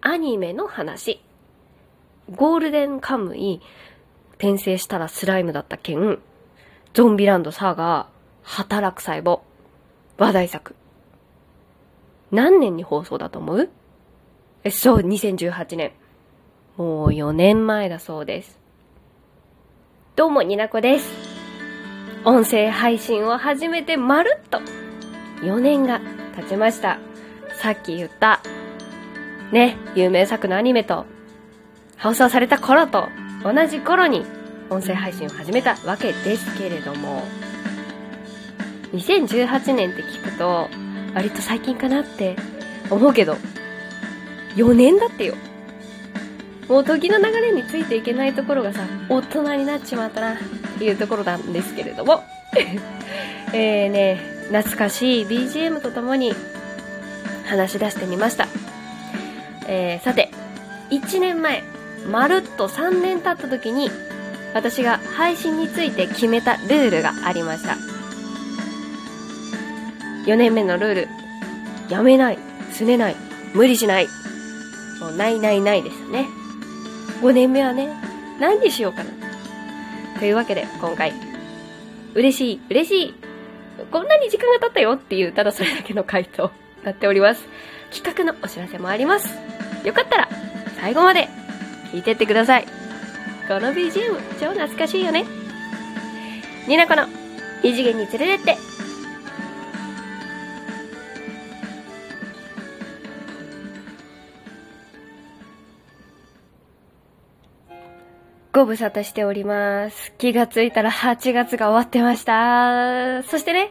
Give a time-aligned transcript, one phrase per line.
[0.00, 1.20] アニメの話。
[2.34, 3.60] ゴールデンカムイ、
[4.32, 6.20] 転生したらスライムだった件、
[6.94, 9.40] ゾンビランドサーガー、働く細胞、
[10.18, 10.76] 話題作。
[12.30, 13.70] 何年に放送だと思う？
[14.62, 15.92] え、そう、2018年。
[16.76, 18.58] もう4年前だそうです。
[20.14, 21.10] どうも、になこです。
[22.24, 24.60] 音声配信を始めてまるっと
[25.40, 26.00] 4年が
[26.36, 26.98] 経ちました。
[27.60, 28.40] さっき言った、
[29.52, 31.06] ね、有名作のアニメと、
[31.98, 33.08] 放送された頃と
[33.42, 34.24] 同じ頃に
[34.70, 37.22] 音声配信を始めたわけですけれども、
[38.92, 40.68] 2018年って聞くと、
[41.14, 42.36] 割と最近かなって
[42.90, 43.36] 思うけど、
[44.56, 45.34] 4年だってよ。
[46.68, 50.36] もう時の流れについていけないところがさ、大人になっちまったな、っ
[50.78, 52.22] ていうところなんですけれども。
[53.54, 56.34] えーね、懐かしい BGM とともに
[57.46, 58.46] 話し出してみました。
[59.68, 60.30] えー、さて、
[60.90, 61.62] 1年前、
[62.10, 63.90] まるっと3年経った時に、
[64.54, 67.76] 私が配信について決めたルールがありました。
[70.24, 71.08] 4年目のルール。
[71.88, 72.38] やめない。
[72.72, 73.16] すねない。
[73.54, 74.08] 無理しない。
[75.00, 76.26] もうないないないですね。
[77.20, 77.88] 5年目はね、
[78.40, 79.10] 何にしようかな。
[80.18, 81.12] というわけで、今回、
[82.14, 83.14] 嬉しい、嬉しい。
[83.90, 86.50] こんなに時間が経ったよっていう、ただそれだけの回答
[86.84, 87.44] なっております。
[87.90, 89.57] 企画のお知らせもあります。
[89.84, 90.28] よかったら、
[90.80, 91.28] 最後まで、
[91.92, 92.66] 聞いてってください。
[93.46, 95.24] この BGM、超懐かしいよね。
[96.66, 97.06] ニナコの、
[97.62, 98.68] 異次元に連れてって、
[108.52, 110.12] ご無沙汰しております。
[110.18, 113.22] 気がついたら8月が終わってました。
[113.22, 113.70] そしてね、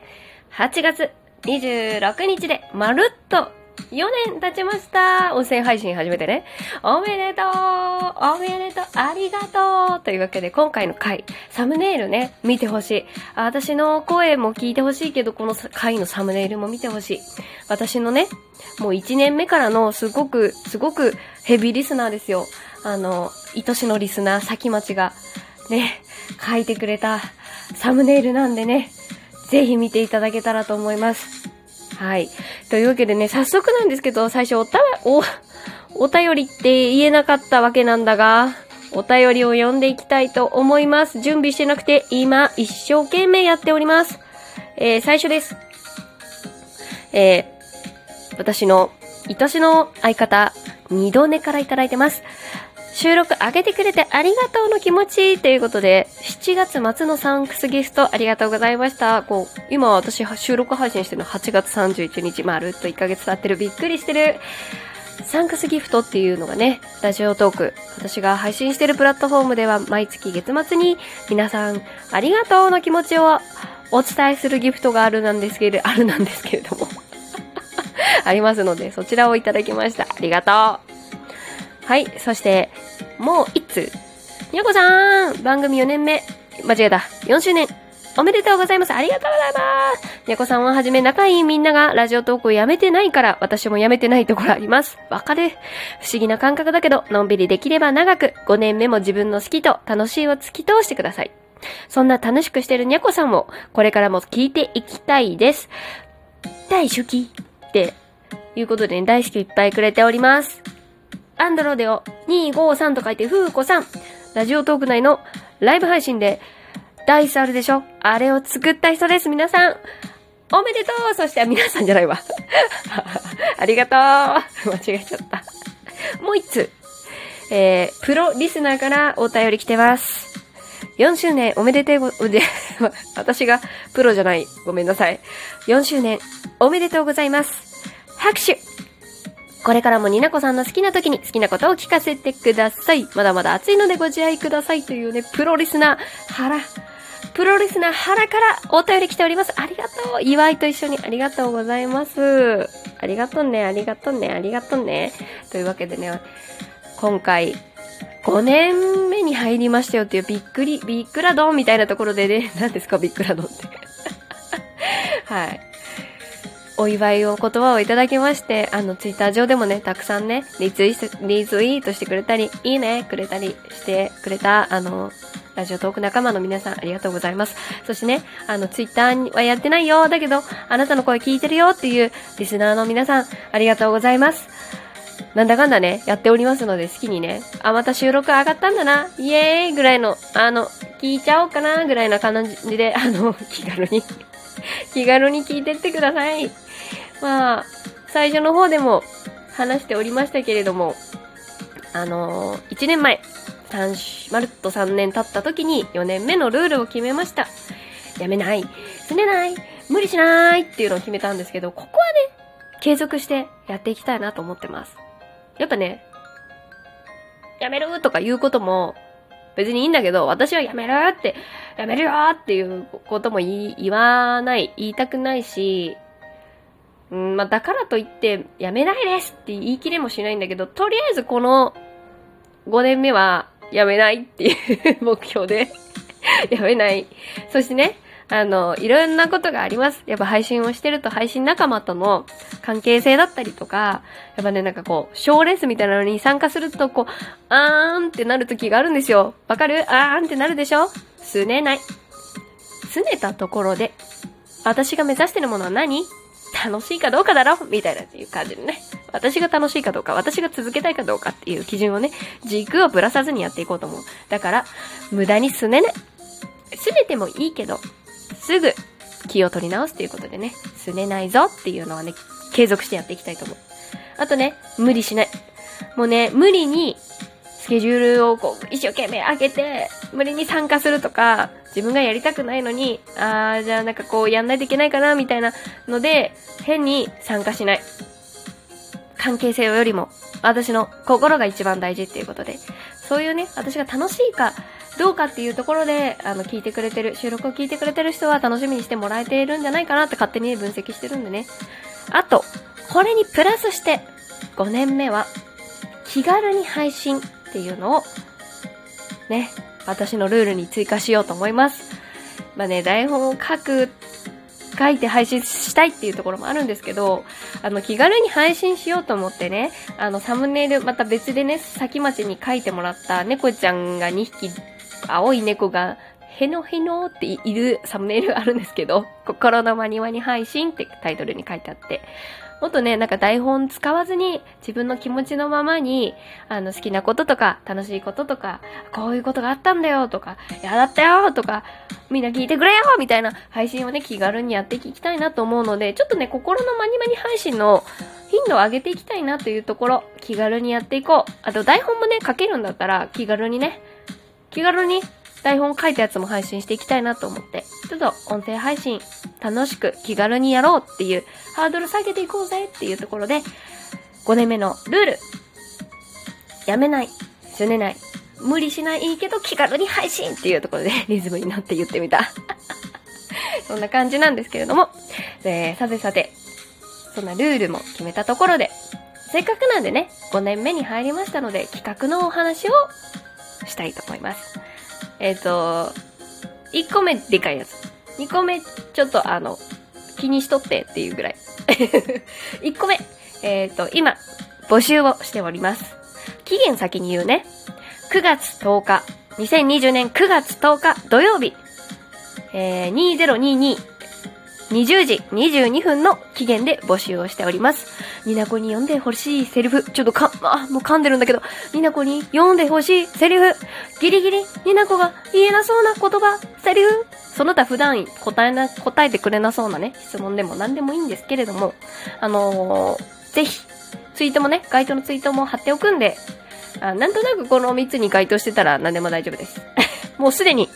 [0.51, 1.11] 8月
[1.41, 3.51] 26日でまるっと
[3.91, 5.33] 4年経ちました。
[5.35, 6.45] 音声配信始めてね。
[6.83, 7.47] おめでとう
[8.35, 13.05] おめでとうありがとうというわけで今回の回、サムネイルね、見てほしい。
[13.35, 17.19] 私の声も聞いてほしいけど、この回のサムネイルも見てほしい。
[17.69, 18.27] 私のね、
[18.79, 22.45] もう1年目からのすごく、すごくヘビーリスナーですよ。
[22.83, 25.13] あの、愛しのリスナー、先町が、
[25.69, 26.01] ね、
[26.45, 27.21] 書いてくれた
[27.75, 28.89] サムネイルなんでね、
[29.49, 31.46] ぜひ見ていただけたらと思います。
[31.97, 32.29] はい。
[32.69, 35.23] というわけでね、早速なんですけど、最初おた、お、
[35.95, 38.53] お便りって言えなかったわけなんだが、
[38.91, 41.21] お便りを読んでいきたいと思います。
[41.21, 44.19] 準備してなくて、今、一生懸命やっております。
[44.75, 45.55] えー、最初です。
[47.13, 48.91] えー、私の、
[49.27, 50.53] 愛しの相方、
[50.89, 52.23] 二度寝からいただいてます。
[52.97, 59.21] 収録上げてくれてありがとうの気持ちということで、7月末のサンクスギフトありがとうございました。
[59.21, 63.55] こう、今私収録配信してるの8月31日、まるっと1ヶ月経ってる。
[63.55, 64.39] びっくりしてる。
[65.25, 70.97] サンクスギフトっていうのがね、ラジオトーク、私が配信してるプラットフォームでは毎月月末に
[71.29, 73.37] 皆さんありがとうの気持ちを
[73.91, 76.87] お伝えするギフトがあるなんですけれど、 あるなんですけれども
[78.25, 80.05] ありますので、そちらをいただきました。
[80.05, 80.96] ありがとう。
[81.87, 82.05] はい。
[82.19, 82.69] そして、
[83.17, 83.89] もう一通。
[84.51, 86.21] にゃこさん番組4年目。
[86.65, 86.97] 間違えた。
[87.23, 87.65] 4周年。
[88.17, 88.93] おめでとうございます。
[88.93, 90.27] ありがとうございます。
[90.27, 94.97] にゃこさんをはじめ仲いいみんながラジオトークをやめてないから、私もやめてないところあります。
[95.09, 95.51] わかる。
[96.01, 101.31] 不思議な感覚だけど、のんびりできれば長く、5年目も自分の好きと楽しいを突き通してください。
[101.87, 105.69] そんな楽しくしてるにゃこさんも、これからも聞いていきたいです。
[106.69, 107.31] 大好き
[107.67, 107.93] って
[108.57, 110.76] いうことでね、大好きいっぱいくれております。
[111.37, 113.85] アンドロデオ253と書いて、ふうこさん。
[114.33, 115.19] ラジオトーク内の
[115.59, 116.39] ライブ配信で、
[117.07, 117.83] ダイスあるでしょ？
[118.01, 119.77] あれを作った人です、皆さん。
[120.51, 122.19] おめでとうそして、皆さんじゃないわ。
[123.57, 125.43] ありがとう間違えちゃった。
[126.23, 126.69] もう一つ。
[127.49, 130.27] えー、プロリスナーからお便り来てます。
[130.97, 132.41] 4周年おめでてご、で、
[133.15, 133.61] 私が
[133.93, 134.47] プロじゃない。
[134.65, 135.19] ごめんなさい。
[135.67, 136.19] 4周年
[136.59, 137.85] おめでとうございます。
[138.17, 138.59] 拍手
[139.67, 143.05] これからもになこさんの好きな時に好きなことを聞かせてください。
[143.15, 146.61] まだまだ暑いのでご自愛くださいというね、プロリスナー、原、
[147.33, 149.51] プロリスナー原からお便り来ております。
[149.59, 150.23] ありがとう。
[150.23, 152.69] 祝いと一緒にありがとうございます。
[152.97, 155.11] ありがとうね、ありがとうね、ありがとうね。
[155.51, 156.21] というわけでね、
[156.95, 157.53] 今回、
[158.23, 163.67] 5年目に入りましたよっていうびっくり、びっくらドンみたいなところでね、 何ですかびっくらドンって。
[165.27, 165.59] はい。
[166.77, 175.11] お祝いを言葉をいただきまして、あの、ツイッター上でもね、たくさんね、リツイート、リツイートしてくれたり、いいね、くれたりしてくれた、あの、
[175.55, 177.55] ラジオトーク仲間の皆さん、ありがとうございます。
[177.85, 184.47] そしてね、あの、ツイッターはやってないよ、だけど、あなたの声聞いてるよっていうリスナーの皆さん、ありがとうございます。
[185.33, 190.67] なんだかんだね、やっておりますので好きにね、あ、また収録上がったんだな、イエーイぐらいの、あの、
[191.01, 194.03] 聞いちゃおうかなぐらいな感じで、あの、気軽に
[194.93, 196.51] 気軽に聞いてってください。
[197.21, 197.65] まあ、
[198.07, 199.03] 最初の方でも
[199.53, 200.95] 話しておりましたけれども、
[201.93, 203.21] あのー、1年前、
[203.69, 207.47] 3、まるっと3年経った時に4年目のルールを決めました。
[208.19, 208.63] やめない、
[209.07, 209.55] すねない、
[209.89, 212.37] 無理しないっていうのを決めたんですけど、ここはね、
[212.81, 214.95] 継続してやっていきたいなと思ってます。
[215.57, 216.03] やっぱね、
[217.59, 218.95] やめるとか言うことも
[219.55, 221.35] 別にいいんだけど、私はやめるって、
[221.77, 225.97] やめるよっていうことも言わない、言いたくないし、
[227.11, 231.73] うん、まあ、だからといって、やめないですって言い切れもしないんだけど、とりあえずこの
[232.69, 235.69] 5年目はやめないっていう目標で
[236.51, 237.05] やめない。
[237.51, 237.97] そしてね、
[238.29, 240.03] あの、いろんなことがあります。
[240.05, 242.25] やっぱ配信をしてると配信仲間との
[242.61, 244.01] 関係性だったりとか、
[244.35, 247.05] やっぱね、なんかこう、賞レースみたいなのに参加すると、こう、
[247.47, 249.33] あーんってなる時があるんですよ。
[249.47, 249.85] わかる？
[249.89, 250.89] あーんってなるでしょ？
[251.19, 251.79] すねない。
[252.89, 253.93] すねたところで、
[254.65, 256.03] 私が目指してるものは何？
[256.65, 258.81] 楽しいかどうかだろみたいなっていう感じでね。
[259.11, 262.11] 私が楽しいかどうか、私が続けたいかどうかっていう基準をね、
[262.45, 264.01] 軸をぶらさずにやっていこうと思う。
[264.29, 264.65] だから、
[265.11, 265.93] 無駄にすねね。
[266.75, 267.79] すねてもいいけど、
[268.39, 268.73] すぐ
[269.27, 272.13] 気を取り直すということでね、すねないぞっていうのはね、
[272.53, 273.57] 継続してやっていきたいと思う。
[274.17, 275.29] あとね、無理しない。
[275.95, 276.97] もうね、無理に
[277.59, 285.53] スケジュールをこう、一生懸命上げて、無理に参加するとか、自分がやりたくないのに、あー、じゃあなんかこう、やんないといけないかな、みたいな
[285.87, 287.81] ので、変に参加しない。
[289.15, 290.09] 関係性よりも、
[290.41, 292.57] 私の心が一番大事っていうことで、
[293.07, 294.53] そういうね、私が楽しいか、
[294.97, 301.45] どうかっていうところで、あの、聞いてくれてる、収録を聞いてくれてる人は楽しみにしてもらえているんじゃないかなって勝手に分析してるんでね。
[302.09, 302.43] あと、
[302.91, 303.99] これにプラスして、
[304.55, 305.27] 5年目は、
[306.07, 307.21] 気軽に配信っ
[307.53, 308.03] ていうのを、
[309.29, 309.51] ね、
[309.87, 311.95] 私のルールに追加しようと思います。
[312.55, 313.89] まあね、台本を書く、
[314.77, 317.23] 書いて配信したいっていうところもあるんですけど、
[317.63, 324.51] あの、気軽に配信しようと思ってね、あの、サムネイル、また別でね、先町に書いてもらった猫ちゃんが2匹、
[325.07, 332.01] 青い猫が、へのへのっているサムネイルあるんですけど、心のまにわに配信ってタイトルに書いてあって、
[332.61, 336.15] もっとね、なんか台本使わずに自分の気持ちのままに、
[336.49, 338.61] あの好きなこととか、楽しいこととか、
[338.91, 341.63] こういうことがあったんだよとか、やだったよとか、
[342.09, 347.83] みんな聞いてくれよみたいな配信をね、気軽にやっていきたいなと思うので、ちょっとね、心のまにまに配信の
[348.29, 351.31] 頻度を上げていきたいなというところ、気軽にやっていこう。
[351.43, 353.81] あと台本もね、書けるんだったら気軽にね、
[354.49, 355.01] 気軽に
[355.43, 358.99] 台本書いたやつも配信していきたいなと思って、ちょっと音声配信
[359.41, 361.23] 楽しく気軽にやろうっていう
[361.55, 363.41] ハードル下げていこうぜっていうところで、
[364.25, 365.19] 5年目のルール。
[366.65, 367.09] やめない。
[367.55, 367.95] すねない。
[368.41, 372.31] 無理しないいいけど気軽に配信っていうところで リズムになって言ってみた。
[373.67, 374.89] そんな感じなんですけれども、
[375.43, 376.31] えー、さてさて、
[377.15, 378.71] そんなルールも決めたところで、
[379.31, 382.71] せっかくなんでね、5年目に入りましたので、企画のお話を
[383.65, 384.59] したいと思います。
[385.19, 385.93] えっ、ー、と、
[386.73, 387.86] 1個目でかいやつ。
[388.17, 389.57] 2個目、ちょっとあの、
[390.17, 391.35] 気にしとってっていうぐらい。
[392.61, 392.99] 1個目、
[393.41, 394.17] えっ、ー、と、今、
[394.69, 395.95] 募集をしております。
[396.45, 397.45] 期限先に言うね。
[398.11, 399.03] 9月10日、
[399.37, 401.53] 2020年9月10日土曜日、
[402.53, 403.96] えー、2022
[404.69, 407.87] 20時22分の期限で募集をしております。
[408.25, 409.83] ニナコに読んでほしいセリフ。
[409.83, 411.41] ちょっとか、あ、もう噛んでるんだけど、
[411.73, 413.53] ニナコに読んでほしいセリフ。
[414.01, 417.05] ギリギリ、ニナコが言えなそうな言葉、セリフ。
[417.35, 421.73] その他普段答えな、答えてくれなそうなね、質問でも何でもいいんですけれども、
[422.19, 423.61] あのー、ぜひ、
[424.15, 426.17] ツイートもね、該当のツイートも貼っておくんで、
[426.81, 429.61] あなんとなくこの3つに該当してたら何でも大丈夫です。
[430.17, 430.69] もうすでに、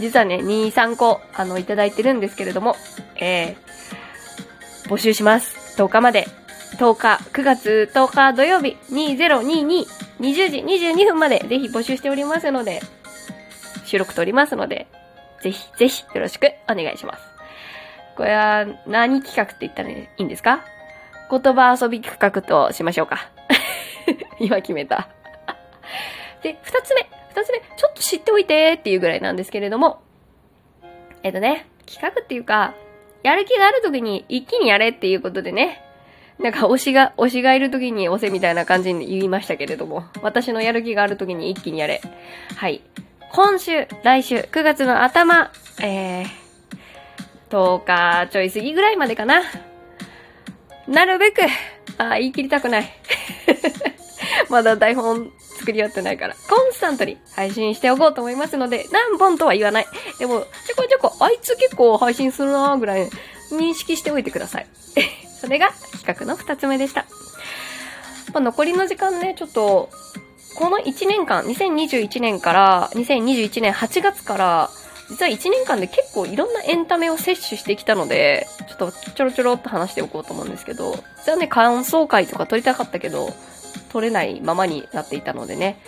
[0.00, 2.76] 実はね、2、3個、あの、いただいてるんですけれども、
[3.20, 5.76] えー、募集します。
[5.80, 6.26] 10日まで。
[6.76, 9.86] 10日、9月10日土曜日、2022、
[10.20, 12.80] 20時22分まで、ぜひ募集しておりますので、
[13.84, 14.86] 収録撮りますので、
[15.42, 17.22] ぜひ、ぜひ、よろしくお願いします。
[18.16, 20.64] これは、何企画って言ったらいいんですか？
[21.30, 23.30] 言葉遊び企画としましょうか。
[24.40, 25.08] 今決めた。
[26.42, 27.08] で、二つ目。
[27.30, 30.02] 二つ目、ちょっと知っておいてっていうぐらいなんですけれども、
[31.22, 32.74] えっとね、企画っていうか、
[33.22, 35.82] やる気がある時に一気にやれっていうことでね、
[36.38, 42.00] なんか推しが、推しがいる時に押せみたいな感じに言いましたけれども、私のやる気がある時に一気にやれ。
[42.56, 42.80] はい。
[43.32, 46.26] 今週、来週、9月の頭、えー、
[47.50, 49.42] 10日ちょい過ぎぐらいまでかな。
[50.88, 51.42] なるべく、
[51.98, 52.90] あ、言い切りたくない。
[54.48, 59.86] まだ台本作り終わってないから、コンスタントに配信しておこうと思いますので、何本とは言わない。
[60.18, 63.08] でも、ちょこちょこ、あいつ結構配信するなーぐらい
[63.52, 64.66] 認識しておいてください。
[65.38, 67.04] それが企画の二つ目でした。
[68.32, 69.90] まあ、残りの時間ね、ちょっと、
[70.54, 74.70] この1年間、2021年から、2021年8月から、
[75.10, 83.34] 実は1年間で結構いろんなエンタメを摂取してきたので、ちょっとちょろちょろっと話しておこうと思うんですけど、実はね、感想会とか撮りたかったけど、
[83.90, 85.80] 撮れないままになっていたのでね、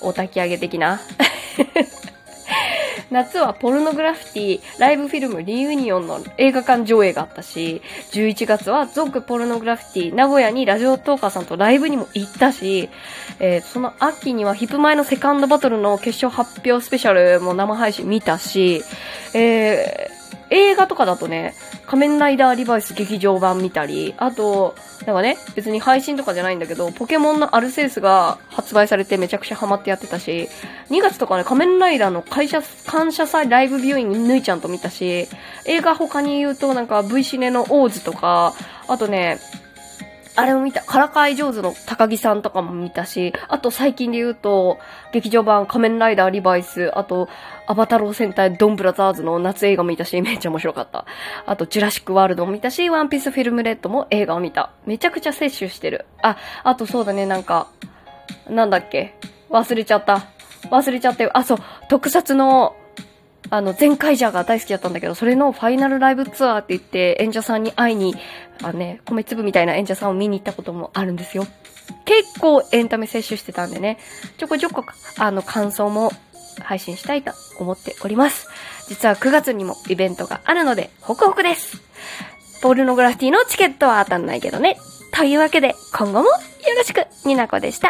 [0.00, 1.00] お焚き上げ的な。
[3.10, 12.88] 夏はポルノグラフィティ、ライブフィルムリユニオンの映画館上映があったし、11月は族ポルノグラフィティ、名古屋にラジオトーカーさんとライブにも行ったし、
[13.40, 18.84] えー、その秋にはヒップ前のセカンドバトルの決勝発表スペシャルも生配信見たし、
[19.34, 21.54] えー、映画とかだとね、
[21.90, 30.48] 仮面ライダーリバイス劇場版見たり、あと、なんかね、別に配信とかじゃないんだけど、ポケモンのアルセウスが発売されてめちゃくちゃハマってやってたし、
[30.90, 35.26] 2月とかね、仮面ライダーの会社、感謝祭ライブビューイングぬいちゃんと見たし、
[35.64, 38.54] 映画他に言うとなんか V シネのオーズとか、
[38.86, 39.40] あとね、
[40.40, 40.82] あれも見た。
[40.82, 44.78] からかい上手の高木さんとかも見たし、あと最近で言うと、
[45.12, 47.28] 劇場版仮面ライダーリバイス、あと、
[47.66, 51.04] アバタロー戦隊ドンブラザーズの夏映画も見たし、めっちゃ面白かった。
[51.46, 54.70] あと、ジュラシックワールドも見たし、ワンピースフィルムレッドも映画を見た。
[54.86, 56.06] めちゃくちゃ摂取してる。
[56.22, 57.68] あ、あとそうだね、なんか、
[58.48, 59.14] なんだっけ？
[59.50, 60.24] 忘れちゃった。
[60.70, 61.30] 忘れちゃったよ。
[61.34, 62.76] あ、そう、特撮の
[63.50, 68.14] あの、全カイジャーが大好きだったんだけど、それのファイナルライブツアーって言って、演者さんに会いに、
[68.62, 71.46] あのね、米粒みたいな演者さんを見に行ったこともあるんですよ。
[72.04, 73.98] 結構エンタメ摂取してたんでね、
[74.38, 74.84] ちょこちょこ、
[75.18, 76.12] あの、感想も
[76.60, 78.48] 配信したいと思っております。
[78.88, 81.82] 実は9月にもイベントがあるので、ホクホクです。
[82.62, 84.78] ポルノグラフィティのチケットは当たんないけどね。
[85.12, 86.34] というわけで、今後もよ
[86.76, 87.88] ろしく、ニナコでした。